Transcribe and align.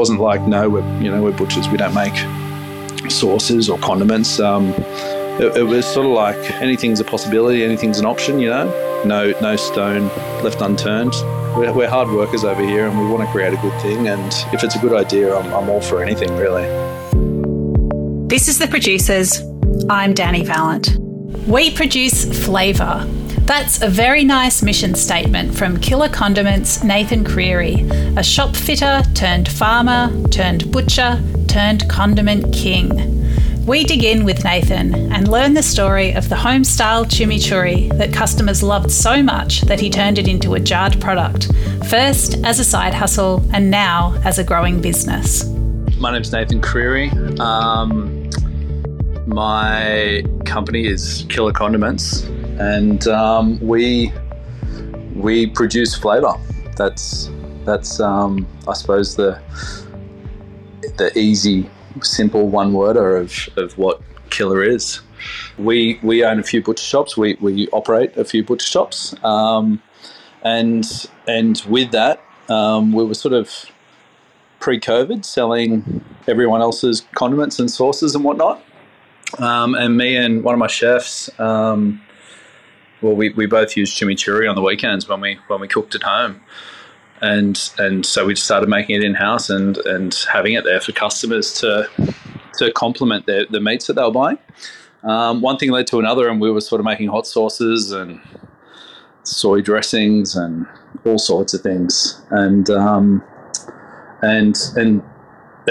wasn't 0.00 0.18
like 0.18 0.40
no, 0.48 0.70
we're 0.70 1.02
you 1.02 1.10
know 1.10 1.22
we're 1.22 1.36
butchers, 1.36 1.68
we 1.68 1.76
don't 1.76 1.94
make 1.94 2.16
sauces 3.10 3.68
or 3.68 3.78
condiments. 3.80 4.40
Um, 4.40 4.70
it, 5.38 5.58
it 5.58 5.62
was 5.64 5.84
sort 5.84 6.06
of 6.06 6.12
like 6.12 6.38
anything's 6.62 7.00
a 7.00 7.04
possibility, 7.04 7.62
anything's 7.62 8.00
an 8.00 8.06
option. 8.06 8.40
You 8.40 8.48
know, 8.48 9.02
no 9.04 9.34
no 9.42 9.56
stone 9.56 10.08
left 10.42 10.62
unturned. 10.62 11.12
We're, 11.54 11.74
we're 11.74 11.88
hard 11.90 12.08
workers 12.08 12.44
over 12.44 12.62
here, 12.62 12.86
and 12.86 12.98
we 12.98 13.06
want 13.12 13.26
to 13.26 13.30
create 13.30 13.52
a 13.52 13.58
good 13.58 13.78
thing. 13.82 14.08
And 14.08 14.32
if 14.54 14.64
it's 14.64 14.74
a 14.74 14.78
good 14.78 14.94
idea, 14.94 15.36
I'm, 15.36 15.52
I'm 15.52 15.68
all 15.68 15.82
for 15.82 16.02
anything 16.02 16.34
really. 16.34 16.64
This 18.26 18.48
is 18.48 18.58
the 18.58 18.68
producers. 18.68 19.42
I'm 19.90 20.14
Dani 20.14 20.46
Valent. 20.46 20.96
We 21.46 21.72
produce 21.72 22.24
flavour. 22.46 23.06
That's 23.50 23.82
a 23.82 23.88
very 23.88 24.22
nice 24.22 24.62
mission 24.62 24.94
statement 24.94 25.58
from 25.58 25.80
Killer 25.80 26.08
Condiments 26.08 26.84
Nathan 26.84 27.24
Creary, 27.24 27.80
a 28.16 28.22
shop 28.22 28.54
fitter 28.54 29.02
turned 29.12 29.48
farmer 29.48 30.08
turned 30.28 30.70
butcher 30.70 31.20
turned 31.48 31.88
condiment 31.90 32.54
king. 32.54 32.88
We 33.66 33.82
dig 33.82 34.04
in 34.04 34.24
with 34.24 34.44
Nathan 34.44 34.94
and 35.12 35.26
learn 35.26 35.54
the 35.54 35.64
story 35.64 36.12
of 36.12 36.28
the 36.28 36.36
home 36.36 36.62
style 36.62 37.04
chimichurri 37.04 37.88
that 37.98 38.12
customers 38.12 38.62
loved 38.62 38.92
so 38.92 39.20
much 39.20 39.62
that 39.62 39.80
he 39.80 39.90
turned 39.90 40.18
it 40.18 40.28
into 40.28 40.54
a 40.54 40.60
jarred 40.60 41.00
product, 41.00 41.52
first 41.88 42.36
as 42.44 42.60
a 42.60 42.64
side 42.64 42.94
hustle 42.94 43.44
and 43.52 43.68
now 43.68 44.16
as 44.24 44.38
a 44.38 44.44
growing 44.44 44.80
business. 44.80 45.44
My 45.98 46.12
name's 46.12 46.30
Nathan 46.30 46.60
Creary. 46.60 47.10
Um, 47.40 48.30
my 49.26 50.22
company 50.44 50.86
is 50.86 51.26
Killer 51.28 51.52
Condiments, 51.52 52.30
and 52.60 53.08
um, 53.08 53.58
we 53.60 54.12
we 55.14 55.46
produce 55.46 55.96
flavour. 55.96 56.34
That's 56.76 57.30
that's 57.64 58.00
um, 58.00 58.46
I 58.68 58.74
suppose 58.74 59.16
the 59.16 59.40
the 60.98 61.18
easy, 61.18 61.68
simple 62.02 62.48
one 62.48 62.74
worder 62.74 63.16
of, 63.16 63.48
of 63.56 63.76
what 63.78 64.02
Killer 64.28 64.62
is. 64.62 65.00
We 65.58 65.98
we 66.02 66.22
own 66.22 66.38
a 66.38 66.42
few 66.42 66.62
butcher 66.62 66.84
shops. 66.84 67.16
We, 67.16 67.36
we 67.40 67.68
operate 67.68 68.16
a 68.16 68.24
few 68.24 68.44
butcher 68.44 68.66
shops, 68.66 69.14
um, 69.24 69.82
and 70.42 70.86
and 71.26 71.62
with 71.68 71.90
that, 71.92 72.22
um, 72.50 72.92
we 72.92 73.04
were 73.04 73.14
sort 73.14 73.34
of 73.34 73.70
pre-COVID 74.60 75.24
selling 75.24 76.04
everyone 76.28 76.60
else's 76.60 77.06
condiments 77.14 77.58
and 77.58 77.70
sauces 77.70 78.14
and 78.14 78.22
whatnot. 78.22 78.62
Um, 79.38 79.74
and 79.74 79.96
me 79.96 80.16
and 80.16 80.44
one 80.44 80.54
of 80.54 80.58
my 80.58 80.66
chefs, 80.66 81.30
um, 81.40 82.02
well, 83.02 83.14
we, 83.14 83.30
we 83.30 83.46
both 83.46 83.76
used 83.76 83.96
chimichurri 83.96 84.48
on 84.48 84.54
the 84.54 84.62
weekends 84.62 85.08
when 85.08 85.20
we 85.20 85.38
when 85.48 85.60
we 85.60 85.68
cooked 85.68 85.94
at 85.94 86.02
home, 86.02 86.40
and 87.20 87.70
and 87.78 88.04
so 88.04 88.26
we 88.26 88.34
just 88.34 88.44
started 88.44 88.68
making 88.68 88.96
it 88.96 89.04
in 89.04 89.14
house 89.14 89.50
and 89.50 89.78
and 89.78 90.26
having 90.32 90.54
it 90.54 90.64
there 90.64 90.80
for 90.80 90.92
customers 90.92 91.52
to 91.60 91.88
to 92.58 92.72
complement 92.72 93.26
their, 93.26 93.46
the 93.46 93.60
meats 93.60 93.86
that 93.86 93.94
they 93.94 94.02
were 94.02 94.10
buying. 94.10 94.38
Um, 95.02 95.40
one 95.40 95.56
thing 95.56 95.70
led 95.70 95.86
to 95.88 95.98
another, 95.98 96.28
and 96.28 96.40
we 96.40 96.50
were 96.50 96.60
sort 96.60 96.80
of 96.80 96.84
making 96.84 97.08
hot 97.08 97.26
sauces 97.26 97.90
and 97.90 98.20
soy 99.22 99.60
dressings 99.60 100.36
and 100.36 100.66
all 101.04 101.18
sorts 101.18 101.54
of 101.54 101.62
things. 101.62 102.20
And 102.30 102.68
um, 102.70 103.22
and 104.22 104.56
and 104.76 105.02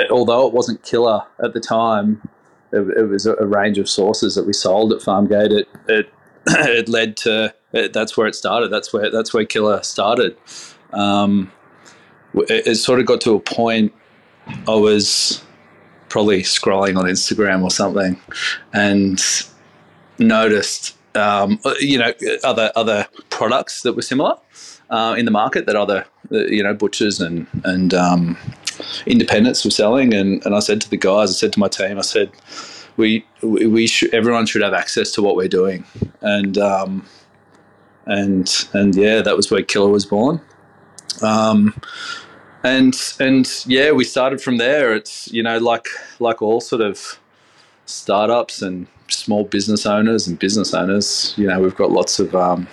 although 0.10 0.48
it 0.48 0.54
wasn't 0.54 0.84
killer 0.84 1.24
at 1.44 1.54
the 1.54 1.60
time, 1.60 2.28
it, 2.72 2.80
it 2.98 3.04
was 3.04 3.26
a, 3.26 3.36
a, 3.36 3.46
range 3.46 3.78
of 3.78 3.90
sauces 3.90 4.36
that 4.36 4.46
we 4.46 4.54
sold 4.54 4.94
at 4.94 5.00
Farmgate. 5.00 5.52
It 5.52 5.70
it, 5.88 6.14
it 6.48 6.90
led 6.90 7.18
to 7.18 7.54
it, 7.74 7.94
that's 7.94 8.18
where 8.18 8.28
it 8.28 8.36
started. 8.36 8.70
That's 8.70 8.92
where 8.94 9.12
that's 9.12 9.34
where 9.34 9.46
killer 9.46 9.84
started. 9.84 10.36
Um, 10.92 11.52
it, 12.34 12.68
it 12.68 12.76
sort 12.76 13.00
of 13.00 13.06
got 13.06 13.22
to 13.22 13.36
a 13.36 13.40
point. 13.40 13.94
I 14.68 14.76
was 14.76 15.44
probably 16.10 16.42
scrolling 16.42 16.98
on 16.98 17.06
Instagram 17.06 17.64
or 17.64 17.72
something, 17.72 18.20
and 18.74 19.22
noticed 20.18 20.98
um, 21.16 21.60
you 21.80 21.98
know 21.98 22.14
other 22.44 22.72
other 22.76 23.08
products 23.30 23.84
that 23.84 23.94
were 23.94 24.02
similar 24.02 24.36
uh, 24.90 25.16
in 25.18 25.26
the 25.26 25.32
market 25.32 25.66
that 25.68 25.76
other 25.76 26.06
you 26.32 26.64
know 26.64 26.74
butchers 26.74 27.20
and 27.20 27.48
and 27.64 27.94
um, 27.94 28.38
independents 29.06 29.64
were 29.64 29.72
selling, 29.72 30.14
and, 30.14 30.44
and 30.46 30.56
I 30.56 30.60
said 30.60 30.82
to 30.82 30.90
the 30.90 30.98
guys, 30.98 31.30
I 31.30 31.34
said 31.34 31.54
to 31.54 31.60
my 31.60 31.68
team, 31.68 31.98
I 31.98 32.02
said 32.02 32.32
we 33.00 33.26
we 33.42 33.88
should 33.88 34.14
everyone 34.14 34.46
should 34.46 34.62
have 34.62 34.74
access 34.74 35.12
to 35.14 35.22
what 35.24 35.36
we're 35.36 35.48
doing, 35.48 35.86
and 36.22 36.58
um, 36.58 37.06
and 38.06 38.68
and 38.74 38.96
yeah, 38.96 39.22
that 39.22 39.36
was 39.36 39.50
where 39.50 39.64
Killer 39.64 39.90
was 39.90 40.06
born. 40.06 40.42
Um, 41.24 41.80
and 42.64 42.96
and 43.20 43.48
yeah, 43.66 43.92
we 43.92 44.04
started 44.04 44.42
from 44.42 44.58
there. 44.58 44.94
It's 44.94 45.32
you 45.32 45.42
know 45.42 45.58
like 45.58 45.88
like 46.20 46.42
all 46.42 46.62
sort 46.62 46.82
of 46.82 47.20
startups 47.86 48.62
and 48.62 48.86
small 49.08 49.46
business 49.46 49.86
owners 49.86 50.28
and 50.28 50.38
business 50.38 50.74
owners. 50.74 51.34
You 51.38 51.48
know, 51.48 51.60
we've 51.60 51.76
got 51.76 51.92
lots 51.92 52.20
of 52.20 52.36
um, 52.36 52.68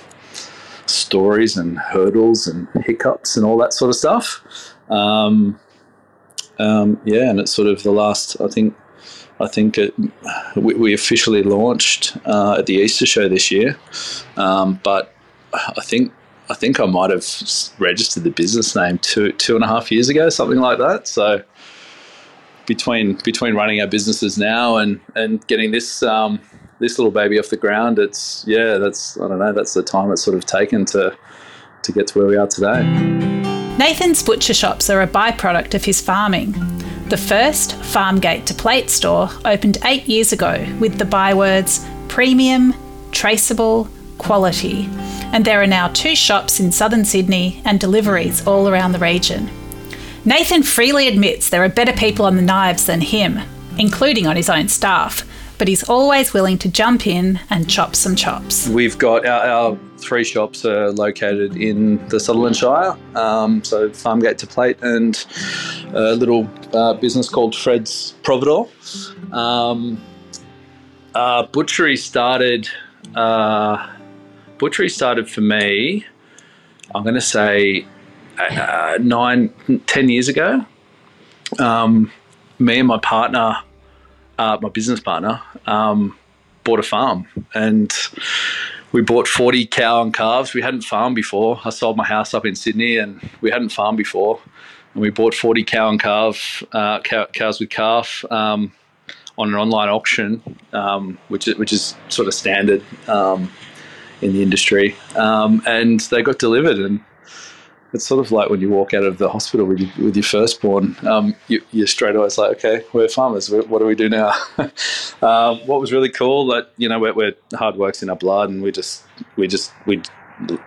stories 0.87 1.57
and 1.57 1.79
hurdles 1.79 2.47
and 2.47 2.69
hiccups 2.85 3.37
and 3.37 3.47
all 3.47 3.57
that 3.59 3.73
sort 3.73 3.89
of 3.89 3.97
stuff. 3.97 4.43
Um, 4.91 5.59
um, 6.59 7.01
yeah, 7.05 7.31
and 7.31 7.39
it's 7.39 7.53
sort 7.53 7.69
of 7.69 7.83
the 7.83 7.93
last. 7.93 8.41
I 8.41 8.49
think 8.49 8.75
I 9.39 9.49
think 9.49 9.77
it, 9.79 9.95
we, 10.57 10.75
we, 10.75 10.95
officially 10.95 11.43
launched 11.43 12.17
uh, 12.25 12.57
at 12.59 12.67
the 12.67 12.75
Easter 12.75 13.05
show 13.05 13.29
this 13.29 13.51
year, 13.51 13.77
um, 14.37 14.81
but 14.83 15.15
I 15.53 15.83
think 15.83 16.13
I 16.49 16.55
think 16.55 16.81
I 16.81 16.87
might 16.87 17.11
have 17.11 17.25
registered 17.79 18.25
the 18.25 18.31
business 18.31 18.75
name 18.75 18.99
two 18.99 19.33
two 19.33 19.55
and 19.55 19.65
a 19.65 19.69
half 19.69 19.93
years 19.93 20.09
ago, 20.09 20.29
something 20.31 20.59
like 20.59 20.79
that. 20.79 21.07
So 21.09 21.43
between 22.67 23.19
between 23.25 23.55
running 23.55 23.81
our 23.81 23.87
businesses 23.87 24.39
now 24.39 24.77
and 24.77 25.01
and 25.15 25.47
getting 25.47 25.71
this 25.71 26.03
um, 26.03 26.41
this 26.79 26.99
little 26.99 27.13
baby 27.13 27.39
off 27.39 27.49
the 27.49 27.57
ground, 27.57 27.99
it's 27.99 28.45
yeah, 28.47 28.79
that's 28.79 29.19
I 29.19 29.29
don't 29.29 29.39
know, 29.39 29.53
that's 29.53 29.75
the 29.75 29.83
time 29.83 30.11
it's 30.13 30.23
sort 30.23 30.37
of 30.37 30.47
taken 30.47 30.85
to 30.87 31.17
to 31.83 31.93
get 31.93 32.07
to 32.09 32.19
where 32.19 32.29
we 32.29 32.37
are 32.37 32.47
today. 32.47 32.85
Nathan's 33.77 34.23
butcher 34.23 34.55
shops 34.55 34.89
are 34.89 35.03
a 35.03 35.07
byproduct 35.07 35.75
of 35.75 35.85
his 35.85 36.01
farming. 36.01 36.55
The 37.09 37.17
first 37.17 37.73
Farmgate 37.83 38.47
to 38.47 38.55
Plate 38.55 38.91
store 38.91 39.31
opened 39.45 39.79
eight 39.85 40.07
years 40.07 40.33
ago 40.33 40.67
with 40.81 40.99
the 40.99 41.05
bywords 41.05 41.87
premium, 42.09 42.75
traceable, 43.13 43.89
quality 44.19 44.89
and 45.33 45.45
there 45.45 45.61
are 45.61 45.67
now 45.67 45.89
two 45.89 46.17
shops 46.17 46.61
in 46.61 46.73
southern 46.73 47.05
Sydney 47.05 47.61
and 47.65 47.79
deliveries 47.79 48.47
all 48.47 48.69
around 48.69 48.93
the 48.93 48.99
region. 48.99 49.51
Nathan 50.25 50.63
freely 50.63 51.09
admits 51.09 51.51
there 51.51 51.63
are 51.63 51.69
better 51.69 51.93
people 51.93 52.25
on 52.25 52.37
the 52.37 52.43
knives 52.43 52.87
than 52.87 53.01
him, 53.01 53.41
including 53.79 54.27
on 54.27 54.37
his 54.37 54.49
own 54.49 54.69
staff, 54.69 55.29
but 55.59 55.69
he's 55.69 55.89
always 55.89 56.33
willing 56.33 56.59
to 56.59 56.71
jump 56.71 57.07
in 57.07 57.41
and 57.51 57.69
chop 57.69 57.95
some 57.95 58.17
chops. 58.17 58.69
We've 58.69 58.99
got 58.99 59.27
our, 59.27 59.43
our 59.43 59.79
three 59.99 60.25
shops 60.25 60.65
are 60.65 60.91
located 60.93 61.57
in 61.57 62.07
the 62.09 62.21
Sutherland 62.21 62.57
Shire, 62.57 62.97
um, 63.15 63.63
so 63.65 63.89
Farmgate 63.91 64.39
to 64.39 64.47
Plate 64.47 64.79
and 64.83 65.25
a 65.93 66.15
little 66.15 66.49
uh, 66.73 66.95
business 66.95 67.29
called 67.29 67.55
Fred's 67.55 68.15
Providore. 68.23 68.69
Um, 69.33 70.01
uh, 71.15 71.45
butchery 71.47 71.97
started 71.97 72.69
uh, 73.15 73.95
butchery 74.59 74.89
started 74.89 75.29
for 75.29 75.41
me, 75.41 76.05
I'm 76.95 77.03
going 77.03 77.15
to 77.15 77.21
say 77.21 77.87
uh, 78.39 78.99
nine, 79.01 79.53
ten 79.87 80.09
years 80.09 80.29
ago. 80.29 80.65
Um, 81.59 82.11
me 82.59 82.79
and 82.79 82.89
my 82.89 82.99
partner, 82.99 83.57
uh, 84.39 84.59
my 84.61 84.69
business 84.69 85.01
partner, 85.01 85.41
um, 85.67 86.17
bought 86.65 86.81
a 86.81 86.83
farm 86.83 87.27
and 87.55 87.93
we 88.93 89.03
bought 89.03 89.29
40 89.29 89.67
cow 89.67 90.03
and 90.03 90.15
calves. 90.15 90.55
We 90.55 90.63
hadn't 90.63 90.83
farmed 90.83 91.17
before. 91.17 91.61
I 91.65 91.71
sold 91.71 91.97
my 91.97 92.05
house 92.05 92.35
up 92.35 92.47
in 92.47 92.55
Sydney 92.55 92.99
and 92.99 93.21
we 93.41 93.51
hadn't 93.51 93.71
farmed 93.71 93.99
before. 93.99 94.41
And 94.95 95.03
we 95.03 95.11
bought 95.11 95.35
40 95.35 95.65
cow 95.65 95.89
and 95.89 96.01
calf, 96.01 96.63
uh, 96.73 97.01
cow, 97.01 97.27
cows 97.33 97.61
with 97.61 97.71
calf 97.71 98.25
um, 98.31 98.73
on 99.39 99.49
an 99.49 99.55
online 99.55 99.89
auction, 99.89 100.43
um, 100.73 101.19
which, 101.29 101.49
is, 101.49 101.57
which 101.57 101.73
is 101.73 101.95
sort 102.09 102.29
of 102.29 102.35
standard 102.35 102.83
um, 103.09 103.51
in 104.23 104.33
the 104.33 104.43
industry, 104.43 104.97
um, 105.15 105.63
and 105.67 106.01
they 106.01 106.23
got 106.23 106.39
delivered. 106.39 106.79
And 106.79 107.01
it's 107.97 108.07
sort 108.07 108.25
of 108.25 108.31
like 108.31 108.49
when 108.49 108.61
you 108.61 108.71
walk 108.71 108.95
out 108.95 109.03
of 109.03 109.19
the 109.19 109.29
hospital 109.29 109.67
with, 109.67 109.81
your, 109.81 109.91
with 110.05 110.17
your 110.17 110.23
firstborn, 110.23 110.97
um, 111.07 111.35
you, 111.49 111.61
are 111.83 111.87
straight 111.87 112.15
away 112.15 112.29
like, 112.39 112.57
okay, 112.59 112.85
we're 112.93 113.09
farmers. 113.09 113.51
What 113.51 113.79
do 113.81 113.87
we 113.87 113.97
do 113.97 114.09
now? 114.09 114.33
uh, 114.59 115.57
what 115.67 115.81
was 115.81 115.93
really 115.93 116.11
cool 116.11 116.47
that 116.49 116.71
you 116.77 116.89
know 116.89 117.01
we're, 117.01 117.15
we're, 117.15 117.35
hard 117.55 117.77
work's 117.77 118.03
in 118.03 118.11
our 118.11 118.17
blood, 118.17 118.51
and 118.51 118.63
we 118.63 118.71
just 118.71 119.03
we 119.37 119.49
just 119.49 119.73
we 119.87 120.01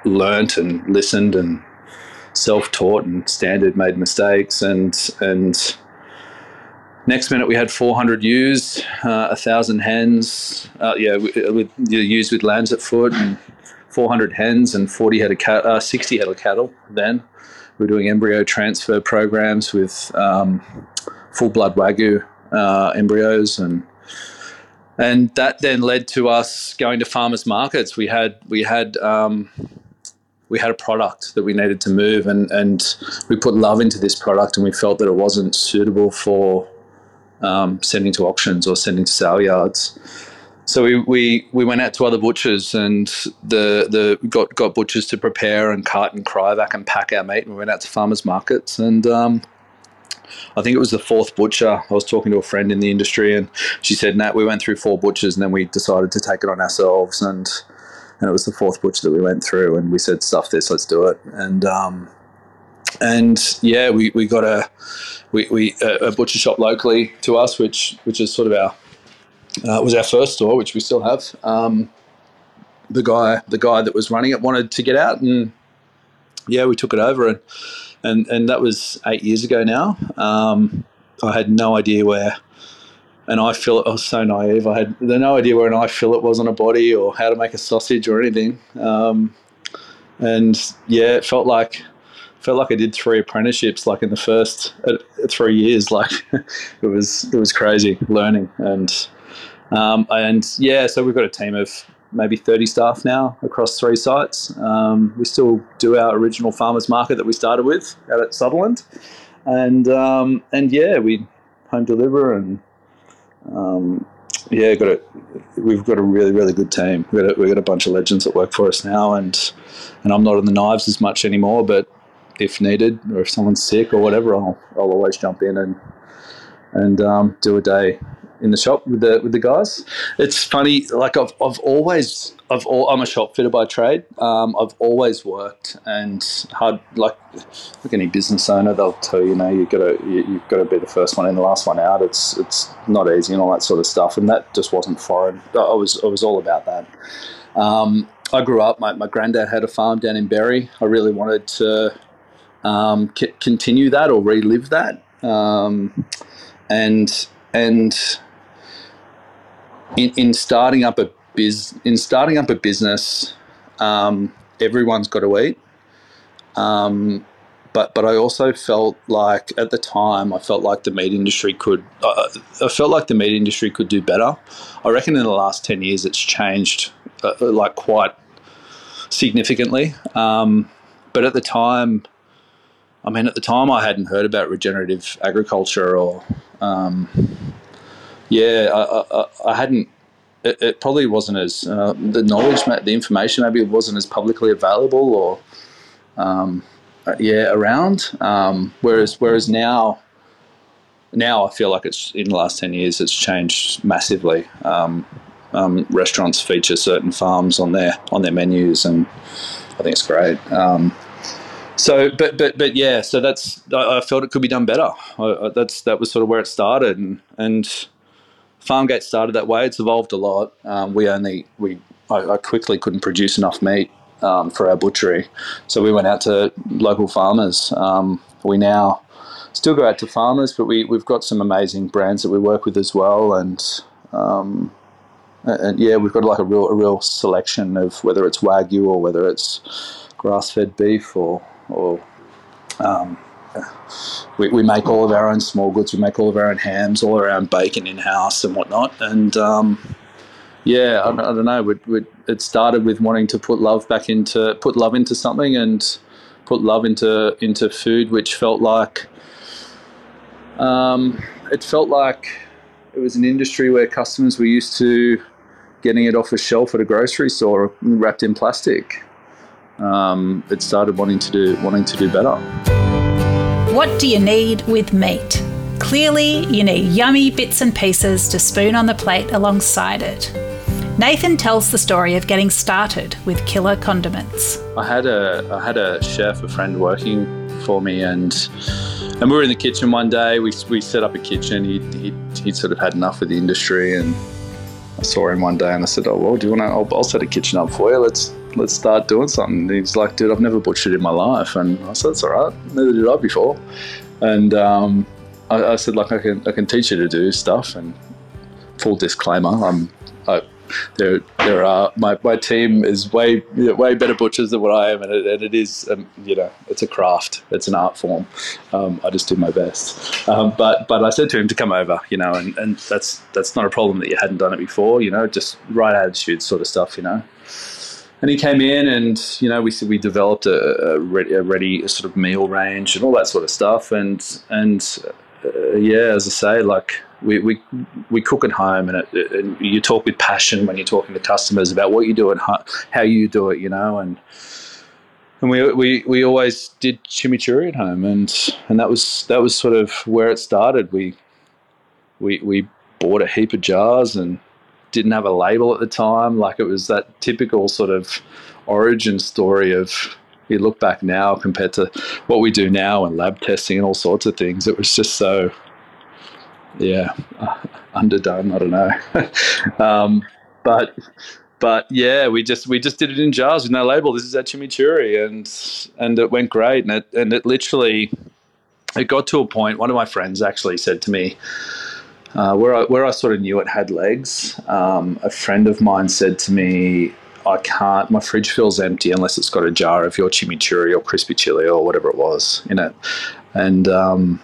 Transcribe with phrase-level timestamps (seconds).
[0.03, 1.63] learnt and listened and
[2.33, 5.77] self-taught and standard made mistakes and and
[7.07, 12.71] Next minute, we had 400 ewes, uh, 1,000 hens, uh, yeah, with, ewes with lambs
[12.71, 13.35] at foot, and
[13.89, 17.23] 400 hens and 40 head of cat, uh, 60 head of cattle then.
[17.77, 20.61] we're doing embryo transfer programs with um,
[21.31, 23.83] full blood wagyu uh, embryos and
[24.99, 27.95] and that then led to us going to farmers markets.
[27.95, 29.49] We had we had um,
[30.49, 32.83] we had a product that we needed to move, and and
[33.29, 36.67] we put love into this product, and we felt that it wasn't suitable for
[37.41, 39.97] um, sending to auctions or sending to sale yards.
[40.69, 43.07] So we, we, we went out to other butchers and
[43.43, 47.45] the the got got butchers to prepare and cut and cryovac and pack our meat.
[47.45, 49.41] And we went out to farmers markets and um,
[50.55, 51.81] I think it was the fourth butcher.
[51.89, 53.49] I was talking to a friend in the industry, and
[53.81, 56.49] she said, "Nat, we went through four butchers, and then we decided to take it
[56.51, 57.49] on ourselves." And
[58.19, 60.69] and it was the fourth butcher that we went through, and we said, "Stuff this,
[60.69, 62.07] let's do it." And um,
[63.01, 64.69] and yeah, we, we got a
[65.31, 68.75] we, we a butcher shop locally to us, which which is sort of our
[69.67, 71.35] uh, was our first store, which we still have.
[71.43, 71.89] Um,
[72.89, 75.51] the guy the guy that was running it wanted to get out, and
[76.47, 77.39] yeah, we took it over and
[78.03, 79.97] and and that was eight years ago now.
[80.17, 80.85] Um,
[81.21, 82.37] I had no idea where
[83.27, 83.83] an eye fillet.
[83.85, 84.67] I was so naive.
[84.67, 87.35] I had no idea where an eye fillet was on a body or how to
[87.35, 88.59] make a sausage or anything.
[88.79, 89.33] Um,
[90.19, 91.83] and yeah, it felt like
[92.39, 94.97] felt like I did three apprenticeships like in the first uh,
[95.29, 95.91] three years.
[95.91, 96.11] Like
[96.81, 99.07] it was it was crazy learning and
[99.71, 100.87] um, and yeah.
[100.87, 104.55] So we've got a team of maybe 30 staff now across three sites.
[104.57, 108.83] Um, we still do our original farmers market that we started with out at Sutherland,
[109.45, 111.25] and um, and yeah, we
[111.69, 112.59] home deliver and
[113.51, 114.05] um,
[114.49, 115.01] yeah, got a
[115.57, 117.05] we've got a really really good team.
[117.11, 119.53] We've got a, we've got a bunch of legends that work for us now, and
[120.03, 121.91] and I'm not on the knives as much anymore, but
[122.39, 125.75] if needed or if someone's sick or whatever, I'll I'll always jump in and
[126.73, 127.99] and um, do a day
[128.41, 129.85] in the shop with the with the guys.
[130.17, 134.05] It's funny, like I've I've always I've all, I'm a shop fitter by trade.
[134.17, 137.17] Um, I've always worked and hard like
[137.83, 140.65] like any business owner, they'll tell you, you know, you gotta you, you've got to
[140.65, 142.01] be the first one in, the last one out.
[142.01, 145.41] It's it's not easy and all that sort of stuff, and that just wasn't foreign.
[145.53, 146.87] I was I was all about that.
[147.55, 148.79] Um, I grew up.
[148.79, 150.69] My, my granddad had a farm down in Berry.
[150.79, 151.99] I really wanted to
[152.63, 156.05] um, c- continue that or relive that, um,
[156.69, 157.95] and and
[159.97, 163.33] in, in starting up a biz in starting up a business,
[163.79, 165.59] um, everyone's got to eat.
[166.55, 167.25] Um,
[167.73, 171.53] but but I also felt like at the time I felt like the meat industry
[171.53, 172.27] could uh,
[172.61, 174.35] I felt like the meat industry could do better.
[174.83, 176.91] I reckon in the last ten years it's changed
[177.23, 178.13] uh, like quite
[179.09, 179.93] significantly.
[180.15, 180.69] Um,
[181.13, 182.03] but at the time,
[183.03, 186.23] I mean, at the time I hadn't heard about regenerative agriculture or
[186.61, 187.07] um,
[188.29, 189.89] yeah, I, I, I hadn't.
[190.43, 195.13] It, it, probably wasn't as uh, the knowledge, the information maybe wasn't as publicly available
[195.13, 195.39] or
[196.15, 196.63] um,
[197.05, 198.11] uh, yeah around.
[198.21, 199.99] Um, whereas whereas now,
[201.11, 204.47] now I feel like it's in the last ten years it's changed massively.
[204.63, 205.05] Um,
[205.51, 210.39] um restaurants feature certain farms on their on their menus, and I think it's great.
[210.51, 210.95] Um,
[211.79, 214.89] so, but but but yeah, so that's I, I felt it could be done better.
[215.17, 217.87] I, that's that was sort of where it started, and and
[218.65, 219.65] Farmgate started that way.
[219.65, 220.53] It's evolved a lot.
[220.65, 221.79] Um, we only we
[222.09, 223.91] I, I, quickly couldn't produce enough meat
[224.21, 225.27] um, for our butchery,
[225.67, 227.73] so we went out to local farmers.
[227.77, 229.01] Um, we now
[229.53, 232.65] still go out to farmers, but we we've got some amazing brands that we work
[232.65, 233.63] with as well, and
[234.11, 234.71] um,
[235.43, 239.01] and yeah, we've got like a real a real selection of whether it's wagyu or
[239.01, 239.61] whether it's
[240.17, 241.99] grass fed beef or or
[242.79, 243.17] um,
[244.37, 245.93] we, we make all of our own small goods.
[245.93, 248.93] We make all of our own hams, all our own bacon in house and whatnot.
[248.99, 249.95] And um,
[250.63, 251.63] yeah, I, I, don't know.
[251.63, 255.55] We, we, it started with wanting to put love back into put love into something
[255.55, 255.97] and
[256.45, 259.07] put love into into food, which felt like
[260.57, 262.27] um, it felt like
[262.93, 265.21] it was an industry where customers were used to
[265.81, 269.03] getting it off a shelf at a grocery store wrapped in plastic.
[269.77, 272.88] Um, it started wanting to do wanting to do better.
[273.73, 275.43] What do you need with meat?
[275.77, 280.33] Clearly, you need yummy bits and pieces to spoon on the plate alongside it.
[280.97, 284.57] Nathan tells the story of getting started with killer condiments.
[284.75, 287.27] I had a I had a chef, a friend working
[287.61, 288.33] for me, and
[289.21, 290.39] and we were in the kitchen one day.
[290.39, 291.63] We, we set up a kitchen.
[291.63, 294.15] He he he sort of had enough of the industry, and
[294.97, 296.73] I saw him one day, and I said, "Oh well, do you want to?
[296.73, 297.99] I'll, I'll set a kitchen up for you.
[297.99, 299.61] Let's let's start doing something.
[299.61, 301.55] And he's like, dude, I've never butchered in my life.
[301.55, 302.53] And I said, that's all right.
[302.73, 303.59] Neither did I before.
[304.21, 305.05] And um,
[305.49, 307.75] I, I, said, like, I can, I can teach you to do stuff.
[307.75, 307.93] And
[308.77, 309.89] full disclaimer, I'm,
[310.27, 310.41] I,
[310.97, 315.01] there there are my, my team is way way better butchers than what I am,
[315.01, 318.27] and it, and it is um, you know it's a craft, it's an art form.
[318.73, 320.27] Um, I just do my best.
[320.27, 323.19] Um, but but I said to him to come over, you know, and, and that's
[323.33, 326.41] that's not a problem that you hadn't done it before, you know, just right attitude
[326.41, 327.23] sort of stuff, you know.
[328.21, 331.87] And he came in, and you know, we we developed a, a, ready, a ready
[331.87, 334.99] sort of meal range and all that sort of stuff, and and
[335.45, 337.61] uh, yeah, as I say, like we, we,
[338.09, 341.19] we cook at home and, it, and, you talk with passion when you're talking to
[341.19, 344.19] customers about what you do and how, how you do it, you know, and
[345.41, 349.55] and we, we, we always did chimichurri at home and and that was that was
[349.55, 350.91] sort of where it started.
[350.91, 351.15] We
[352.19, 352.67] we we
[352.99, 354.39] bought a heap of jars and
[354.91, 356.37] didn't have a label at the time.
[356.37, 358.21] Like it was that typical sort of
[358.65, 360.15] origin story of
[360.47, 361.91] you look back now compared to
[362.27, 364.67] what we do now and lab testing and all sorts of things.
[364.67, 365.51] It was just so
[366.79, 367.13] yeah,
[367.93, 368.51] underdone.
[368.51, 368.91] I don't know,
[369.83, 370.23] um,
[370.63, 370.97] but
[371.59, 374.13] but yeah, we just we just did it in jars with no label.
[374.13, 375.49] This is our chimichurri, and
[375.97, 376.85] and it went great.
[376.85, 378.11] And it and it literally
[378.95, 379.77] it got to a point.
[379.77, 381.37] One of my friends actually said to me.
[382.35, 385.81] Uh, where I where I sort of knew it had legs, um, a friend of
[385.81, 387.11] mine said to me,
[387.47, 388.09] "I can't.
[388.11, 391.67] My fridge feels empty unless it's got a jar of your chimichurri or crispy chili
[391.67, 392.93] or whatever it was in it."
[393.55, 394.39] And um,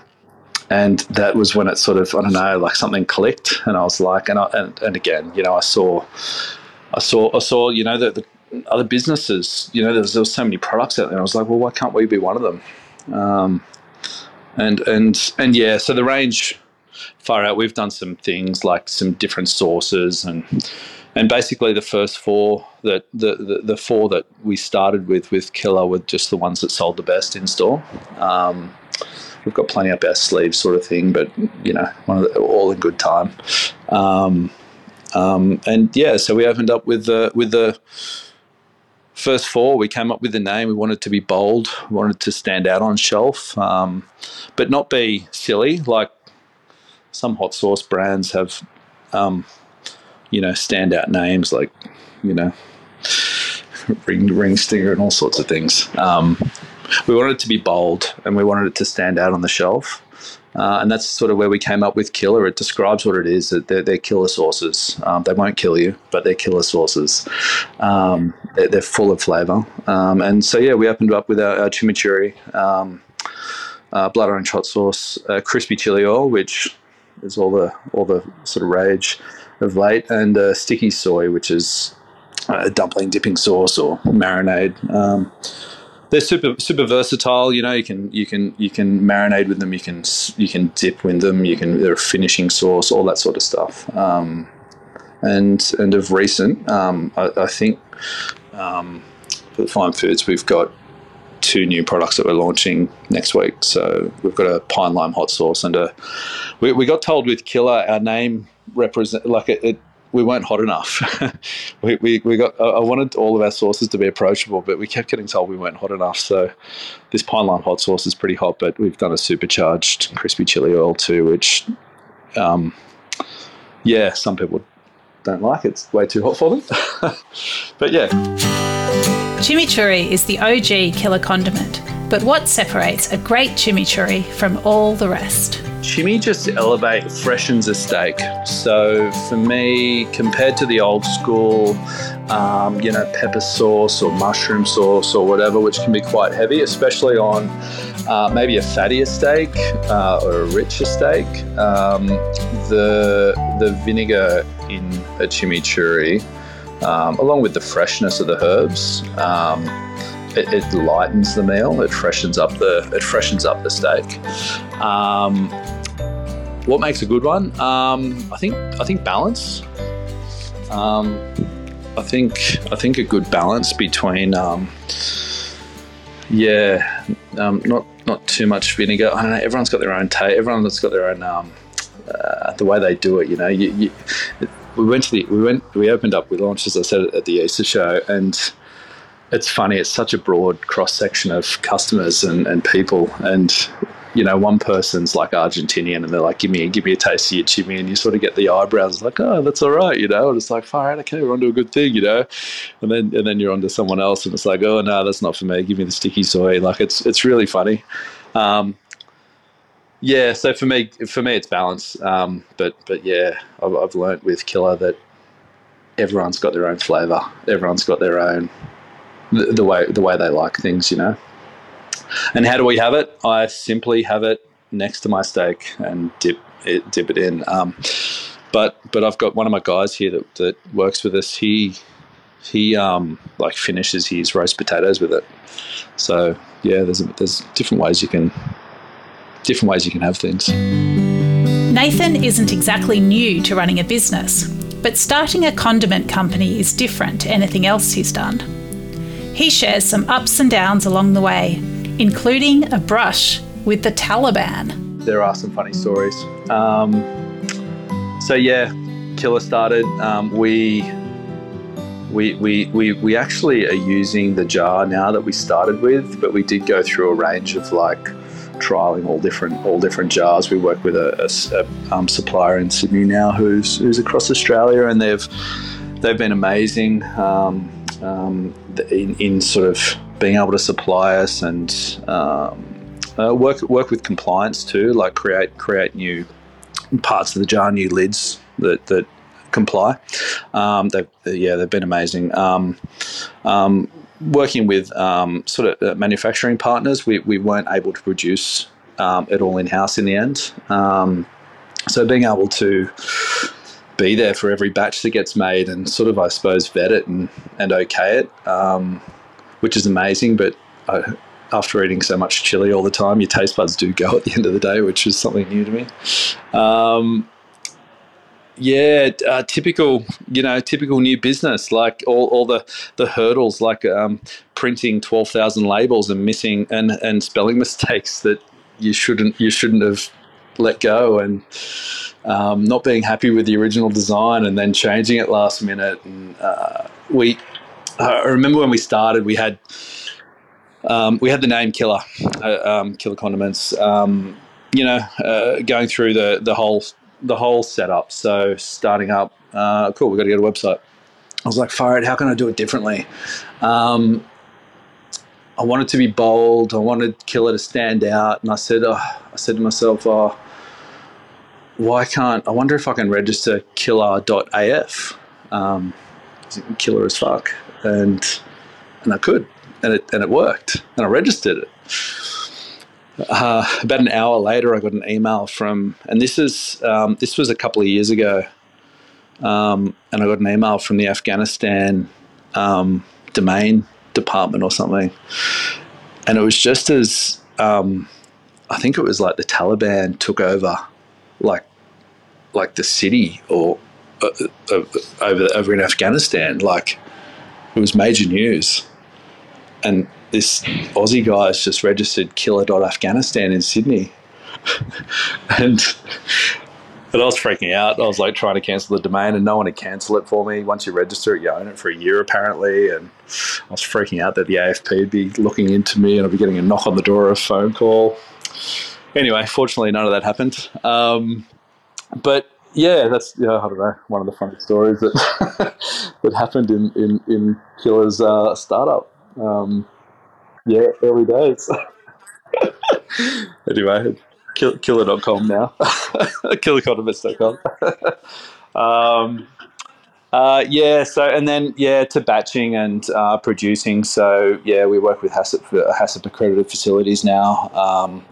[0.70, 3.84] and that was when it sort of I don't know like something clicked, and I
[3.84, 6.04] was like, and I, and, and again, you know, I saw,
[6.94, 8.26] I saw, I saw, you know, the, the
[8.72, 11.20] other businesses, you know, there was, there was so many products out there.
[11.20, 12.62] I was like, well, why can't we be one of them?
[13.14, 13.64] Um,
[14.58, 16.60] and and and yeah, so the range
[17.20, 17.58] far out.
[17.58, 20.44] We've done some things like some different sources and
[21.16, 25.54] and basically the first four that the, the, the four that we started with with
[25.54, 27.82] Killer were just the ones that sold the best in store.
[28.18, 28.74] Um,
[29.46, 31.14] we've got plenty up our sleeves, sort of thing.
[31.14, 31.32] But
[31.64, 33.32] you know, one of the, all in good time.
[33.90, 34.52] Um,
[35.14, 37.80] um, and yeah, so we opened up with the with the
[39.14, 39.78] first four.
[39.78, 40.68] We came up with the name.
[40.68, 41.70] We wanted to be bold.
[41.90, 44.04] We wanted to stand out on shelf, um,
[44.58, 46.12] but not be silly like
[47.16, 48.66] some hot sauce brands have.
[49.14, 49.46] Um,
[50.32, 51.72] you know, standout names like
[52.24, 52.52] you know,
[54.06, 55.90] ring ring stinger and all sorts of things.
[55.98, 56.38] Um,
[57.08, 59.48] we wanted it to be bold and we wanted it to stand out on the
[59.48, 60.02] shelf.
[60.56, 62.48] Uh, and that's sort of where we came up with killer.
[62.48, 65.00] It describes what it is that they're, they're killer sauces.
[65.04, 67.28] Um, they won't kill you, but they're killer sauces.
[67.82, 69.66] Um, they're, they're, full of flavor.
[69.86, 73.02] Um, and so, yeah, we opened up with our, our chimichurri, um,
[73.92, 76.74] uh, blood orange hot sauce, uh, crispy chili oil, which
[77.22, 79.20] is all the all the sort of rage
[79.62, 81.96] of late, and uh, sticky soy, which is
[82.50, 84.76] a dumpling dipping sauce or marinade.
[84.94, 85.32] Um,
[86.10, 87.52] they're super super versatile.
[87.54, 89.74] You know, you can you can you can marinate with them.
[89.74, 90.04] You can
[90.38, 91.46] you can dip with them.
[91.46, 93.94] You can they're a finishing sauce, all that sort of stuff.
[93.96, 94.48] Um,
[95.22, 97.80] and and of recent, um, I, I, think
[98.54, 99.04] um,
[99.54, 100.72] for Fine Foods, we've got
[101.56, 103.56] two new products that we're launching next week.
[103.62, 105.94] So we've got a pine lime hot sauce and a.
[106.60, 109.80] We, we got told with Killer our name represent like it, it
[110.12, 111.02] we weren't hot enough.
[111.82, 112.60] we, we, we got.
[112.60, 115.56] I wanted all of our sauces to be approachable, but we kept getting told we
[115.56, 116.18] weren't hot enough.
[116.18, 116.52] So
[117.12, 120.74] this pine lime hot sauce is pretty hot, but we've done a supercharged crispy chili
[120.74, 121.66] oil too, which,
[122.36, 122.74] um,
[123.84, 124.62] yeah, some people
[125.24, 125.64] don't like.
[125.64, 126.64] It's way too hot for them.
[127.78, 128.75] but yeah.
[129.46, 135.08] Chimichurri is the OG killer condiment, but what separates a great chimichurri from all the
[135.08, 135.62] rest?
[135.82, 138.18] Chimmy just elevate freshens a steak.
[138.48, 141.78] So for me, compared to the old school,
[142.32, 146.62] um, you know, pepper sauce or mushroom sauce or whatever, which can be quite heavy,
[146.62, 147.48] especially on
[148.08, 149.52] uh, maybe a fattier steak
[149.92, 151.28] uh, or a richer steak.
[151.60, 152.08] Um,
[152.68, 156.24] the the vinegar in a chimichurri,
[156.86, 159.02] um, along with the freshness of the herbs.
[159.18, 159.66] Um,
[160.38, 161.82] it, it, lightens the meal.
[161.82, 164.20] It freshens up the it freshens up the steak.
[164.82, 165.50] Um,
[166.66, 167.58] what makes a good one?
[167.60, 169.62] Um, I think I think balance.
[170.70, 171.18] Um,
[171.98, 172.34] I think
[172.72, 174.68] I think a good balance between um,
[176.30, 179.10] yeah, not not too much vinegar.
[179.14, 179.38] I don't know.
[179.38, 180.38] Everyone's got their own taste.
[180.38, 183.30] Everyone's got their own uh, the way they do it.
[183.30, 183.92] You know, you, you,
[184.76, 186.30] we went to the we went we opened up.
[186.30, 188.38] We launched as I said at the Easter show and
[189.32, 189.78] it's funny.
[189.78, 193.52] It's such a broad cross section of customers and, and people, and
[194.14, 197.32] you know, one person's like Argentinian, and they're like, "Give me, give me a taste
[197.32, 200.00] of your chimney," and you sort of get the eyebrows like, "Oh, that's all right,"
[200.00, 200.30] you know.
[200.30, 202.26] And it's like, "Far okay, we're onto a good thing," you know.
[202.82, 205.36] And then and then you're onto someone else, and it's like, "Oh no, that's not
[205.36, 205.64] for me.
[205.64, 207.84] Give me the sticky soy." Like it's it's really funny.
[208.36, 208.78] Um,
[210.06, 212.00] yeah, so for me, for me, it's balance.
[212.04, 214.96] Um, but but yeah, I've, I've learned with Killer that
[215.98, 217.20] everyone's got their own flavor.
[217.48, 218.48] Everyone's got their own
[219.32, 221.18] the, the way the way they like things, you know.
[222.36, 223.18] And how do we have it?
[223.26, 227.44] I simply have it next to my steak and dip it dip it in.
[227.48, 227.76] Um,
[228.52, 231.36] but but I've got one of my guys here that, that works with us.
[231.36, 231.74] He
[232.44, 235.26] he um, like finishes his roast potatoes with it.
[235.96, 238.32] So yeah, there's there's different ways you can
[239.46, 240.50] different ways you can have things.
[240.50, 244.48] Nathan isn't exactly new to running a business,
[244.82, 248.40] but starting a condiment company is different to anything else he's done.
[249.34, 251.56] He shares some ups and downs along the way,
[252.00, 255.04] including a brush with the Taliban.
[255.04, 256.16] There are some funny stories.
[256.50, 256.94] Um,
[258.22, 258.72] so yeah,
[259.18, 259.86] Killer started.
[260.00, 260.90] Um, we
[262.12, 266.32] we, we, we, we actually are using the jar now that we started with, but
[266.32, 268.08] we did go through a range of like
[268.60, 270.50] trialing all different all different jars.
[270.50, 274.88] We work with a, a, a um, supplier in Sydney now who's who's across Australia,
[274.88, 275.28] and they've
[276.02, 277.72] they've been amazing um,
[278.02, 278.54] um,
[278.92, 279.80] in, in sort of
[280.20, 282.64] being able to supply us and um,
[283.20, 286.26] uh, work work with compliance too, like create create new
[287.02, 289.06] parts of the jar, new lids that that
[289.52, 289.98] comply.
[290.54, 292.36] Um, they've, yeah, they've been amazing.
[292.36, 292.78] Um,
[293.46, 293.90] um,
[294.22, 298.68] working with um, sort of uh, manufacturing partners, we, we weren't able to produce
[298.98, 300.52] um, it all in house in the end.
[300.70, 301.26] Um,
[301.88, 302.90] so being able to
[303.98, 307.08] be there for every batch that gets made and sort of, I suppose, vet it
[307.08, 307.30] and,
[307.60, 308.32] and okay it,
[309.60, 310.36] which is amazing.
[310.36, 310.56] But
[310.90, 311.04] I,
[311.52, 314.34] after eating so much chili all the time, your taste buds do go at the
[314.34, 315.88] end of the day, which is something new to me.
[318.58, 323.84] Yeah, uh, typical, you know, typical new business, like all, all the, the hurdles, like
[323.84, 324.22] um,
[324.56, 328.42] printing 12,000 labels and missing and, and spelling mistakes that
[328.80, 330.10] you shouldn't, you shouldn't have
[330.58, 331.42] let go and
[332.24, 336.04] um, not being happy with the original design and then changing it last minute.
[336.06, 337.38] And uh, we,
[338.00, 339.60] I remember when we started, we had,
[340.86, 342.00] um, we had the name Killer,
[342.42, 344.38] uh, um, Killa Condiments, um,
[344.74, 346.84] you know, uh, going through the, the whole
[347.22, 348.12] the whole setup.
[348.12, 350.80] So starting up, uh, cool, we've got to get a website.
[351.44, 353.06] I was like, fire it, how can I do it differently?
[353.62, 354.26] Um,
[355.58, 356.74] I wanted to be bold.
[356.74, 358.42] I wanted Killer to stand out.
[358.42, 360.38] And I said, oh, I said to myself, oh,
[361.78, 365.20] why can't, I wonder if I can register killer.af,
[365.52, 365.94] um,
[366.78, 367.54] killer as fuck.
[367.84, 368.24] And,
[369.04, 369.48] and I could,
[369.84, 370.84] and it, and it worked.
[370.98, 371.70] And I registered it
[373.30, 377.38] uh, about an hour later, I got an email from, and this is um, this
[377.38, 378.46] was a couple of years ago,
[379.42, 382.10] um, and I got an email from the Afghanistan
[382.56, 385.12] um, domain department or something,
[386.28, 388.08] and it was just as um,
[388.70, 390.78] I think it was like the Taliban took over,
[391.40, 391.66] like
[392.54, 393.78] like the city or
[394.22, 394.30] uh,
[394.72, 394.84] uh,
[395.22, 396.98] over over in Afghanistan, like
[397.76, 398.86] it was major news,
[399.84, 400.62] and this
[400.96, 404.12] Aussie guy has just registered killer.afghanistan in Sydney.
[405.58, 405.82] and
[407.14, 407.98] and I was freaking out.
[408.02, 410.46] I was like trying to cancel the domain, and no one would cancel it for
[410.46, 410.62] me.
[410.64, 412.90] Once you register it, you own it for a year apparently.
[412.90, 416.32] And I was freaking out that the AFP would be looking into me, and I'd
[416.32, 418.18] be getting a knock on the door or a phone call.
[419.16, 420.70] Anyway, fortunately, none of that happened.
[420.84, 421.48] Um,
[422.22, 425.76] but yeah, that's yeah, I don't know one of the funny stories that
[426.22, 429.10] that happened in in in Killer's uh, startup.
[429.40, 429.88] Um,
[430.66, 431.70] yeah, early days.
[433.70, 434.16] anyway,
[434.56, 435.74] kill, killer.com now.
[435.80, 437.58] killercondiments.com.
[438.82, 439.48] um,
[440.34, 444.04] uh, yeah, so, and then, yeah, to batching and uh, producing.
[444.04, 447.70] So, yeah, we work with HACCP, HACCP accredited facilities now.
[447.74, 448.26] Um,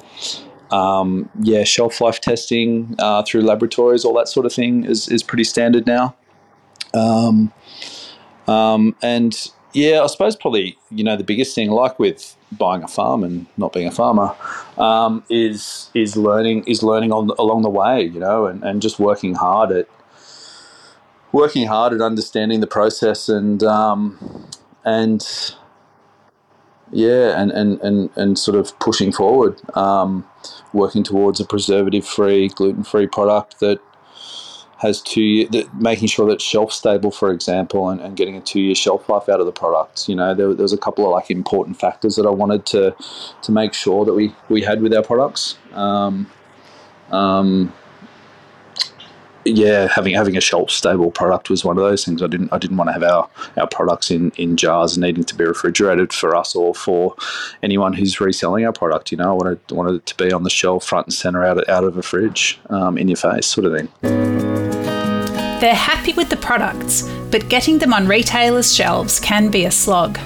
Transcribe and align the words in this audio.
um, 0.72 1.30
yeah, 1.39 1.63
shelf 1.63 2.02
life 2.02 2.19
testing 2.19 2.96
uh, 3.00 3.24
through 3.24 3.41
laboratories, 3.41 4.04
all 4.04 4.13
that 4.15 4.28
sort 4.28 4.46
of 4.46 4.52
thing 4.52 4.84
is, 4.86 5.08
is 5.08 5.24
pretty 5.24 5.43
standard 5.43 5.86
now. 5.86 6.15
Um, 6.93 7.54
um, 8.48 8.96
and 9.02 9.52
yeah, 9.73 10.01
I 10.01 10.07
suppose 10.07 10.36
probably 10.36 10.77
you 10.91 11.03
know 11.03 11.15
the 11.17 11.23
biggest 11.23 11.55
thing, 11.55 11.69
like 11.71 11.99
with 11.99 12.36
buying 12.51 12.83
a 12.83 12.88
farm 12.88 13.23
and 13.23 13.45
not 13.57 13.73
being 13.73 13.88
a 13.88 13.91
farmer, 13.91 14.36
um, 14.77 15.23
is 15.29 15.89
is 15.93 16.15
learning 16.15 16.63
is 16.65 16.83
learning 16.83 17.12
on 17.12 17.31
along 17.39 17.63
the 17.63 17.69
way, 17.69 18.03
you 18.03 18.19
know, 18.19 18.45
and, 18.45 18.63
and 18.63 18.81
just 18.81 18.99
working 18.99 19.36
hard 19.36 19.71
at 19.71 19.88
working 21.31 21.67
hard 21.67 21.93
at 21.93 22.01
understanding 22.01 22.59
the 22.62 22.67
process 22.67 23.27
and 23.27 23.63
um, 23.63 24.47
and 24.86 25.55
yeah, 26.93 27.41
and, 27.41 27.51
and, 27.51 27.81
and, 27.81 28.09
and 28.15 28.38
sort 28.38 28.55
of 28.55 28.77
pushing 28.79 29.12
forward, 29.12 29.59
um, 29.75 30.25
working 30.73 31.03
towards 31.03 31.39
a 31.39 31.45
preservative 31.45 32.05
free, 32.05 32.49
gluten 32.49 32.83
free 32.83 33.07
product 33.07 33.59
that 33.59 33.79
has 34.84 35.02
two 35.02 35.22
year, 35.22 35.48
making 35.74 36.08
sure 36.10 36.28
that 36.28 36.34
it's 36.34 36.43
shelf 36.43 36.72
stable, 36.72 37.10
for 37.10 37.32
example, 37.32 37.89
and, 37.89 38.00
and 38.00 38.15
getting 38.15 38.36
a 38.36 38.41
two 38.41 38.60
year 38.60 38.76
shelf 38.76 39.10
life 39.10 39.28
out 39.28 39.39
of 39.39 39.48
the 39.48 39.52
product. 39.52 40.08
You 40.08 40.15
know, 40.15 40.36
there, 40.36 40.54
there, 40.54 40.63
was 40.63 40.74
a 40.74 40.78
couple 40.78 41.06
of 41.06 41.12
like 41.12 41.32
important 41.32 41.80
factors 41.80 42.15
that 42.17 42.28
I 42.28 42.30
wanted 42.30 42.65
to 42.67 42.96
to 43.41 43.52
make 43.52 43.74
sure 43.74 44.06
that 44.06 44.13
we 44.13 44.36
we 44.50 44.62
had 44.62 44.82
with 44.82 44.93
our 44.93 45.04
products. 45.04 45.58
Um, 45.74 46.30
um, 47.12 47.74
yeah, 49.46 49.88
having 49.88 50.13
having 50.13 50.38
a 50.38 50.41
shelf 50.41 50.69
stable 50.69 51.12
product 51.12 51.50
was 51.50 51.65
one 51.65 51.78
of 51.78 51.84
those 51.84 52.06
things. 52.06 52.22
I 52.22 52.28
didn't 52.28 52.52
I 52.54 52.58
didn't 52.58 52.78
want 52.78 52.89
to 52.89 52.93
have 52.93 53.04
our, 53.04 53.30
our 53.58 53.67
products 53.67 54.12
in, 54.12 54.32
in 54.32 54.56
jars 54.58 54.98
needing 54.98 55.24
to 55.26 55.36
be 55.36 55.43
refrigerated 55.43 56.13
for 56.13 56.36
us 56.36 56.56
or 56.56 56.74
for 56.74 57.15
anyone 57.62 57.93
who's 57.93 58.19
reselling 58.22 58.65
our 58.65 58.74
product. 58.74 59.12
You 59.12 59.17
know, 59.17 59.32
I 59.32 59.34
wanted 59.34 59.60
wanted 59.72 59.96
it 59.96 60.06
to 60.08 60.15
be 60.15 60.32
on 60.32 60.43
the 60.43 60.50
shelf, 60.50 60.86
front 60.86 61.08
and 61.08 61.13
center, 61.13 61.43
out 61.43 61.58
of, 61.58 61.69
out 61.69 61.84
of 61.84 61.98
a 61.98 62.02
fridge, 62.02 62.60
um, 62.69 62.98
in 62.98 63.08
your 63.08 63.17
face, 63.17 63.48
sort 63.48 63.65
of 63.65 63.76
thing. 63.76 64.42
They're 65.63 65.73
happy 65.73 66.12
with 66.12 66.30
the 66.30 66.36
products, 66.36 67.04
but 67.32 67.47
getting 67.47 67.78
them 67.78 67.93
on 67.93 68.06
retailers' 68.06 68.76
shelves 68.76 69.17
can 69.17 69.49
be 69.49 69.63
a 69.63 69.71
slog. 69.71 70.17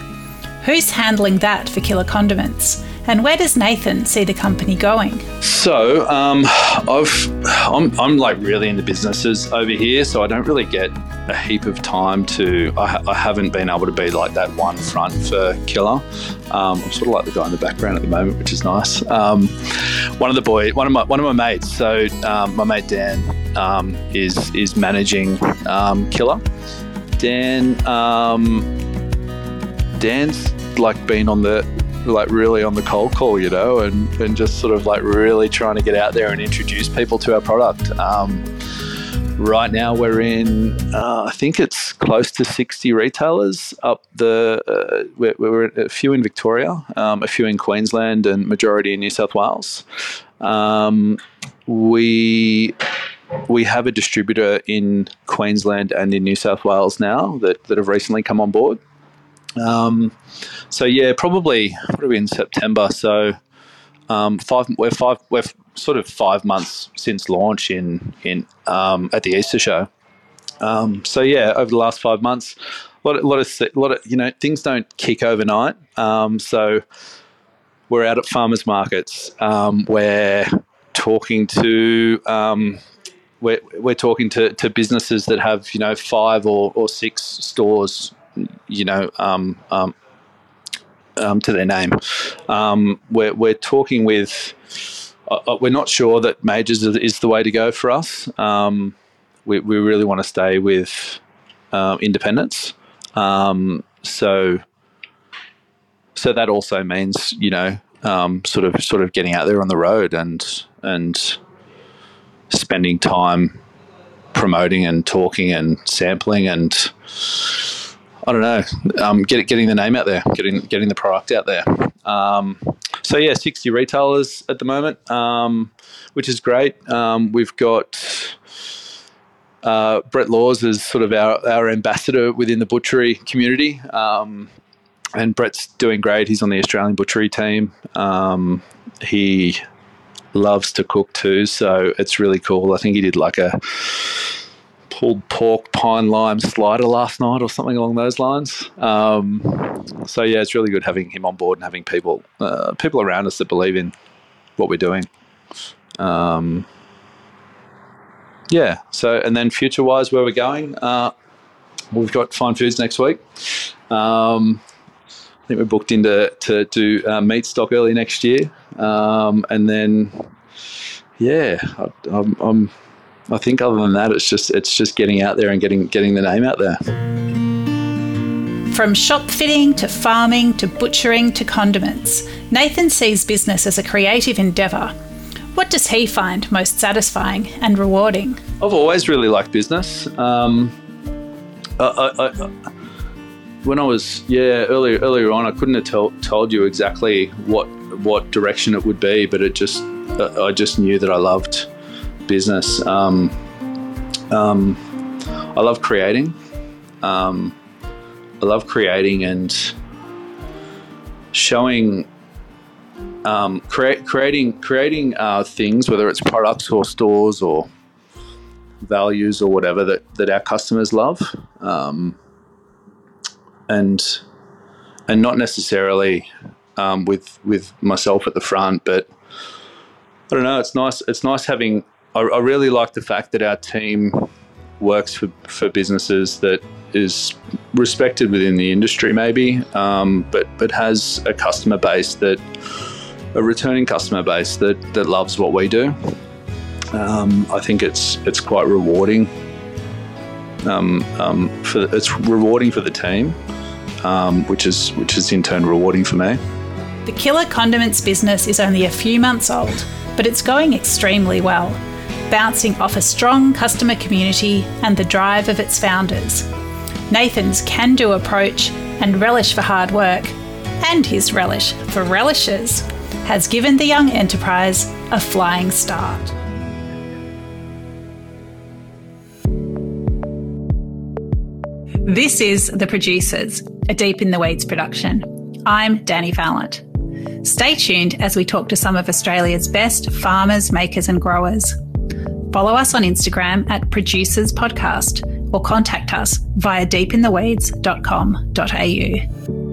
Who's 0.65 0.89
handling 0.89 1.37
that 1.37 1.69
for 1.69 1.79
Killer 1.79 2.03
Condiments? 2.03 2.83
And 3.09 3.23
where 3.23 3.37
does 3.37 3.55
Nathan 3.55 4.05
see 4.05 4.25
the 4.25 4.33
company 4.33 4.75
going? 4.75 5.17
So, 5.41 6.05
um, 6.09 6.43
I've 6.45 7.45
I'm, 7.45 7.97
I'm 7.97 8.17
like 8.17 8.37
really 8.39 8.67
into 8.67 8.83
businesses 8.83 9.51
over 9.53 9.71
here, 9.71 10.03
so 10.03 10.23
I 10.23 10.27
don't 10.27 10.45
really 10.45 10.65
get 10.65 10.91
a 11.29 11.35
heap 11.35 11.65
of 11.65 11.81
time 11.81 12.25
to. 12.25 12.73
I, 12.77 13.01
I 13.07 13.13
haven't 13.13 13.53
been 13.53 13.69
able 13.69 13.85
to 13.85 13.93
be 13.93 14.11
like 14.11 14.33
that 14.33 14.53
one 14.55 14.75
front 14.75 15.13
for 15.13 15.57
Killer. 15.67 16.01
Um, 16.51 16.81
I'm 16.83 16.91
sort 16.91 17.03
of 17.03 17.13
like 17.13 17.25
the 17.25 17.31
guy 17.31 17.45
in 17.45 17.51
the 17.51 17.57
background 17.57 17.95
at 17.95 18.01
the 18.01 18.09
moment, 18.09 18.39
which 18.39 18.51
is 18.51 18.65
nice. 18.65 19.05
Um, 19.09 19.47
one 20.17 20.29
of 20.29 20.35
the 20.35 20.41
boy, 20.41 20.71
one 20.71 20.85
of 20.85 20.91
my 20.91 21.03
one 21.03 21.21
of 21.21 21.25
my 21.25 21.31
mates. 21.31 21.71
So 21.71 22.07
um, 22.25 22.57
my 22.57 22.65
mate 22.65 22.89
Dan 22.89 23.57
um, 23.57 23.95
is 24.13 24.53
is 24.53 24.75
managing 24.75 25.39
um, 25.65 26.09
Killer. 26.09 26.41
Dan 27.19 27.75
Dan's 29.99 30.53
like 30.77 31.07
been 31.07 31.29
on 31.29 31.41
the 31.41 31.76
like 32.11 32.29
really 32.29 32.63
on 32.63 32.73
the 32.73 32.81
cold 32.81 33.15
call, 33.15 33.39
you 33.39 33.49
know, 33.49 33.79
and, 33.79 34.09
and 34.21 34.35
just 34.35 34.59
sort 34.59 34.73
of 34.73 34.85
like 34.85 35.01
really 35.03 35.49
trying 35.49 35.75
to 35.75 35.81
get 35.81 35.95
out 35.95 36.13
there 36.13 36.31
and 36.31 36.41
introduce 36.41 36.89
people 36.89 37.17
to 37.19 37.35
our 37.35 37.41
product. 37.41 37.91
Um, 37.99 38.43
right 39.37 39.71
now 39.71 39.93
we're 39.93 40.21
in, 40.21 40.73
uh, 40.93 41.25
I 41.27 41.31
think 41.31 41.59
it's 41.59 41.93
close 41.93 42.31
to 42.31 42.45
60 42.45 42.93
retailers 42.93 43.73
up 43.83 44.03
the, 44.15 44.61
uh, 44.67 45.03
we're, 45.17 45.35
we're, 45.37 45.65
a 45.65 45.89
few 45.89 46.13
in 46.13 46.23
Victoria, 46.23 46.83
um, 46.95 47.23
a 47.23 47.27
few 47.27 47.45
in 47.45 47.57
Queensland 47.57 48.25
and 48.25 48.47
majority 48.47 48.93
in 48.93 48.99
New 48.99 49.09
South 49.09 49.35
Wales. 49.35 49.83
Um, 50.41 51.17
we 51.65 52.73
we 53.49 53.63
have 53.63 53.87
a 53.87 53.91
distributor 53.91 54.61
in 54.67 55.07
Queensland 55.25 55.91
and 55.91 56.13
in 56.13 56.23
New 56.23 56.35
South 56.35 56.63
Wales 56.63 56.99
now 56.99 57.37
that, 57.39 57.63
that 57.65 57.77
have 57.77 57.87
recently 57.87 58.23
come 58.23 58.39
on 58.39 58.51
board. 58.51 58.79
Um, 59.59 60.11
so 60.69 60.85
yeah, 60.85 61.13
probably 61.17 61.75
what 61.89 62.03
are 62.03 62.07
we 62.07 62.17
in 62.17 62.27
September? 62.27 62.89
So 62.91 63.33
um, 64.09 64.39
five 64.39 64.67
we're 64.77 64.91
five 64.91 65.17
we're 65.29 65.43
sort 65.75 65.97
of 65.97 66.07
five 66.07 66.43
months 66.45 66.89
since 66.95 67.29
launch 67.29 67.69
in 67.71 68.13
in 68.23 68.45
um, 68.67 69.09
at 69.13 69.23
the 69.23 69.31
Easter 69.31 69.59
show. 69.59 69.87
Um, 70.59 71.05
so 71.05 71.21
yeah, 71.21 71.53
over 71.55 71.69
the 71.69 71.77
last 71.77 72.01
five 72.01 72.21
months, 72.21 72.55
a 73.03 73.07
lot, 73.07 73.17
a 73.17 73.27
lot 73.27 73.39
of 73.39 73.61
a 73.61 73.79
lot 73.79 73.91
of 73.91 73.99
you 74.05 74.17
know 74.17 74.31
things 74.39 74.61
don't 74.61 74.97
kick 74.97 75.23
overnight. 75.23 75.75
Um, 75.97 76.39
so 76.39 76.81
we're 77.89 78.05
out 78.05 78.17
at 78.17 78.25
farmers 78.25 78.65
markets. 78.65 79.31
Um, 79.39 79.85
we're 79.87 80.45
talking 80.93 81.47
to 81.47 82.19
we're, 83.41 83.59
we're 83.75 83.95
talking 83.95 84.29
to, 84.29 84.53
to 84.53 84.69
businesses 84.69 85.25
that 85.25 85.39
have 85.39 85.73
you 85.73 85.79
know 85.79 85.95
five 85.95 86.45
or, 86.45 86.71
or 86.75 86.89
six 86.89 87.23
stores 87.23 88.13
you 88.67 88.85
know 88.85 89.09
um, 89.17 89.57
um, 89.71 89.93
um, 91.19 91.39
to 91.41 91.51
their 91.51 91.65
name. 91.65 91.91
Um, 92.47 92.99
we're, 93.09 93.33
we're 93.33 93.53
talking 93.53 94.05
with, 94.05 94.53
uh, 95.29 95.39
uh, 95.47 95.57
we're 95.59 95.71
not 95.71 95.89
sure 95.89 96.21
that 96.21 96.43
majors 96.43 96.83
is 96.83 97.19
the 97.19 97.27
way 97.27 97.43
to 97.43 97.51
go 97.51 97.71
for 97.71 97.91
us. 97.91 98.29
Um, 98.37 98.95
we, 99.45 99.59
we 99.59 99.77
really 99.77 100.03
want 100.03 100.19
to 100.19 100.23
stay 100.23 100.59
with 100.59 101.19
uh, 101.71 101.97
independence. 102.01 102.73
Um, 103.15 103.83
so, 104.03 104.59
so 106.15 106.33
that 106.33 106.49
also 106.49 106.83
means, 106.83 107.33
you 107.39 107.49
know, 107.49 107.79
sort 108.45 108.65
of, 108.65 108.83
sort 108.83 109.01
of 109.01 109.11
getting 109.13 109.33
out 109.33 109.47
there 109.47 109.61
on 109.61 109.67
the 109.67 109.77
road 109.77 110.13
and, 110.13 110.45
and 110.81 111.37
spending 112.49 112.99
time 112.99 113.59
promoting 114.33 114.85
and 114.85 115.05
talking 115.05 115.51
and 115.51 115.77
sampling 115.85 116.47
and, 116.47 116.91
I 118.27 118.33
don't 118.33 118.41
know, 118.41 118.63
um, 119.01 119.23
get, 119.23 119.47
getting 119.47 119.67
the 119.67 119.75
name 119.75 119.95
out 119.95 120.05
there, 120.05 120.21
getting 120.35 120.59
getting 120.59 120.89
the 120.89 120.95
product 120.95 121.31
out 121.31 121.45
there. 121.45 121.63
Um, 122.03 122.59
so 123.01 123.17
yeah, 123.17 123.33
sixty 123.33 123.69
retailers 123.69 124.43
at 124.49 124.59
the 124.59 124.65
moment, 124.65 125.09
um, 125.09 125.71
which 126.11 126.27
is 126.27 126.41
great. 126.41 126.75
Um, 126.89 127.31
we've 127.31 127.55
got 127.55 128.35
uh, 129.63 130.01
Brett 130.11 130.29
Laws 130.29 130.61
is 130.61 130.83
sort 130.83 131.05
of 131.05 131.13
our, 131.13 131.47
our 131.47 131.69
ambassador 131.69 132.33
within 132.33 132.59
the 132.59 132.65
butchery 132.65 133.15
community, 133.15 133.79
um, 133.91 134.49
and 135.15 135.33
Brett's 135.33 135.67
doing 135.77 136.01
great. 136.01 136.27
He's 136.27 136.41
on 136.41 136.49
the 136.49 136.59
Australian 136.59 136.95
butchery 136.95 137.29
team. 137.29 137.71
Um, 137.95 138.61
he 139.01 139.55
loves 140.33 140.73
to 140.73 140.83
cook 140.83 141.13
too, 141.13 141.45
so 141.45 141.93
it's 141.97 142.19
really 142.19 142.39
cool. 142.39 142.73
I 142.73 142.77
think 142.77 142.95
he 142.95 143.01
did 143.01 143.15
like 143.15 143.37
a 143.37 143.57
pulled 144.97 145.27
pork 145.29 145.71
pine 145.73 146.09
lime 146.09 146.39
slider 146.39 146.85
last 146.85 147.19
night 147.19 147.43
or 147.43 147.49
something 147.49 147.77
along 147.77 147.93
those 147.93 148.17
lines. 148.17 148.71
Um, 148.79 149.83
so 150.07 150.23
yeah, 150.23 150.41
it's 150.41 150.55
really 150.55 150.71
good 150.71 150.83
having 150.83 151.11
him 151.11 151.23
on 151.23 151.35
board 151.35 151.59
and 151.59 151.63
having 151.63 151.83
people 151.83 152.23
uh, 152.39 152.73
people 152.73 152.99
around 152.99 153.27
us 153.27 153.37
that 153.37 153.47
believe 153.47 153.75
in 153.75 153.93
what 154.55 154.69
we're 154.69 154.77
doing. 154.77 155.03
Um, 155.99 156.65
yeah. 158.49 158.79
So 158.89 159.19
and 159.19 159.37
then 159.37 159.51
future 159.51 159.83
wise, 159.83 160.11
where 160.11 160.23
we're 160.23 160.31
going, 160.31 160.75
uh, 160.77 161.11
we've 161.91 162.11
got 162.11 162.33
Fine 162.33 162.55
Foods 162.55 162.79
next 162.79 162.97
week. 162.97 163.19
Um, 163.91 164.59
I 165.05 165.47
think 165.47 165.59
we're 165.59 165.65
booked 165.65 165.91
into 165.91 166.35
to 166.39 166.65
do 166.65 167.03
uh, 167.05 167.21
Meatstock 167.21 167.71
early 167.71 167.93
next 167.93 168.23
year, 168.23 168.51
um, 168.77 169.45
and 169.51 169.69
then 169.69 170.11
yeah, 171.19 171.59
I, 171.77 171.91
I'm, 172.09 172.35
I'm 172.39 172.71
I 173.29 173.37
think 173.37 173.61
other 173.61 173.75
than 173.75 173.93
that, 173.93 174.11
it's 174.11 174.27
just 174.27 174.51
it's 174.51 174.73
just 174.75 174.95
getting 174.95 175.21
out 175.21 175.37
there 175.37 175.49
and 175.49 175.59
getting 175.59 175.87
getting 175.87 176.15
the 176.15 176.21
name 176.21 176.43
out 176.43 176.57
there. 176.59 176.77
From 178.73 178.93
shop 178.93 179.29
fitting 179.29 179.73
to 179.75 179.87
farming 179.87 180.53
to 180.57 180.67
butchering 180.67 181.33
to 181.33 181.43
condiments, 181.43 182.27
Nathan 182.51 182.89
sees 182.89 183.25
business 183.25 183.67
as 183.67 183.77
a 183.77 183.83
creative 183.83 184.39
endeavour. 184.39 184.89
What 185.55 185.69
does 185.69 185.87
he 185.87 186.05
find 186.05 186.49
most 186.51 186.79
satisfying 186.79 187.47
and 187.61 187.77
rewarding? 187.79 188.37
I've 188.61 188.73
always 188.73 189.09
really 189.09 189.27
liked 189.27 189.51
business. 189.51 190.05
Um, 190.17 190.71
I, 191.79 192.11
I, 192.19 192.27
I, 192.27 192.47
when 193.63 193.79
I 193.79 193.83
was 193.83 194.23
yeah 194.29 194.65
earlier 194.65 194.99
earlier 194.99 195.31
on, 195.31 195.45
I 195.45 195.51
couldn't 195.51 195.73
have 195.73 195.83
tell, 195.83 196.11
told 196.21 196.53
you 196.53 196.63
exactly 196.63 197.27
what 197.47 197.67
what 197.99 198.31
direction 198.31 198.73
it 198.75 198.85
would 198.85 198.99
be, 198.99 199.25
but 199.25 199.41
it 199.41 199.55
just 199.55 199.83
I 199.83 200.51
just 200.51 200.79
knew 200.79 200.97
that 200.99 201.09
I 201.09 201.17
loved 201.17 201.67
business. 202.27 202.85
Um, 202.85 203.29
um, 204.31 204.75
I 205.57 205.61
love 205.61 205.81
creating. 205.81 206.33
Um, 207.01 207.55
I 208.41 208.45
love 208.45 208.67
creating 208.67 209.23
and 209.23 209.55
showing, 211.31 212.07
um, 213.25 213.61
creating, 213.61 214.61
creating 214.61 215.15
uh, 215.17 215.43
things, 215.43 215.89
whether 215.89 216.07
it's 216.09 216.21
products 216.21 216.69
or 216.69 216.85
stores 216.85 217.41
or 217.41 217.67
values 218.81 219.41
or 219.41 219.49
whatever 219.49 219.83
that, 219.85 220.15
that 220.15 220.29
our 220.29 220.39
customers 220.39 220.93
love, 220.93 221.21
um, 221.61 222.17
and 223.69 224.19
and 225.09 225.21
not 225.21 225.37
necessarily 225.37 226.27
um, 226.77 227.05
with 227.05 227.39
with 227.43 227.71
myself 227.81 228.27
at 228.27 228.33
the 228.33 228.41
front, 228.41 228.83
but 228.85 229.09
I 230.31 230.35
don't 230.35 230.43
know. 230.43 230.59
It's 230.59 230.75
nice. 230.75 231.01
It's 231.07 231.23
nice 231.23 231.45
having 231.45 231.83
I, 232.17 232.21
I 232.21 232.39
really 232.39 232.71
like 232.71 232.93
the 232.93 233.01
fact 233.01 233.31
that 233.33 233.43
our 233.43 233.57
team 233.57 234.11
works 234.79 235.13
for, 235.13 235.27
for 235.47 235.69
businesses 235.69 236.39
that 236.39 236.63
is 236.93 237.35
respected 237.75 238.31
within 238.31 238.55
the 238.55 238.71
industry, 238.71 239.13
maybe, 239.13 239.57
um, 239.73 240.25
but 240.31 240.47
but 240.57 240.71
has 240.71 241.21
a 241.27 241.33
customer 241.33 241.77
base 241.77 242.15
that 242.15 242.39
a 243.35 243.43
returning 243.43 243.85
customer 243.85 244.23
base 244.23 244.57
that 244.57 244.81
that 244.93 245.07
loves 245.07 245.37
what 245.37 245.53
we 245.53 245.67
do. 245.67 245.93
Um, 246.93 247.45
I 247.51 247.59
think 247.59 247.83
it's 247.83 248.17
it's 248.25 248.39
quite 248.39 248.65
rewarding. 248.67 249.27
Um, 250.65 251.03
um 251.19 251.63
for 251.63 251.81
it's 251.95 252.11
rewarding 252.11 252.71
for 252.71 252.81
the 252.81 252.89
team, 252.89 253.35
um, 254.03 254.43
which 254.45 254.65
is 254.65 254.89
which 254.93 255.17
is 255.17 255.31
in 255.31 255.43
turn 255.43 255.65
rewarding 255.65 256.03
for 256.03 256.15
me. 256.15 256.37
The 257.05 257.13
Killer 257.13 257.45
Condiments 257.45 258.01
business 258.01 258.47
is 258.47 258.59
only 258.59 258.85
a 258.85 258.91
few 258.91 259.19
months 259.19 259.49
old, 259.51 259.85
but 260.15 260.25
it's 260.25 260.41
going 260.41 260.73
extremely 260.73 261.41
well 261.41 261.69
bouncing 262.29 262.75
off 262.75 262.95
a 262.95 263.01
strong 263.01 263.53
customer 263.53 263.95
community 263.95 264.63
and 264.83 264.97
the 264.97 265.05
drive 265.05 265.49
of 265.49 265.59
its 265.59 265.79
founders. 265.79 266.49
Nathan's 267.11 267.61
can 267.61 267.95
do 267.95 268.11
approach 268.11 268.69
and 269.01 269.21
relish 269.21 269.53
for 269.53 269.61
hard 269.61 269.91
work, 269.91 270.27
and 270.89 271.05
his 271.05 271.31
relish 271.31 271.73
for 271.73 272.03
relishes, 272.03 272.81
has 273.25 273.47
given 273.47 273.77
the 273.77 273.85
young 273.85 274.09
enterprise 274.09 274.91
a 275.11 275.19
flying 275.19 275.71
start. 275.71 276.33
This 282.09 282.41
is 282.41 282.67
The 282.67 282.87
Producers, 282.87 283.61
a 283.89 283.93
Deep 283.93 284.21
in 284.21 284.31
the 284.31 284.39
Weeds 284.39 284.65
production. 284.65 285.23
I'm 285.65 285.99
Dani 286.05 286.33
Valent. 286.33 286.83
Stay 287.45 287.75
tuned 287.75 288.21
as 288.21 288.35
we 288.35 288.43
talk 288.45 288.69
to 288.69 288.75
some 288.75 288.95
of 288.95 289.07
Australia's 289.09 289.67
best 289.67 290.11
farmers, 290.11 290.71
makers, 290.71 291.09
and 291.09 291.21
growers 291.21 291.73
Follow 292.57 292.73
us 292.73 292.95
on 292.95 293.03
Instagram 293.03 293.69
at 293.69 293.91
Producers 293.91 294.51
Podcast 294.51 295.21
or 295.53 295.61
contact 295.61 296.11
us 296.11 296.39
via 296.55 296.87
deepintheweeds.com.au. 296.87 299.66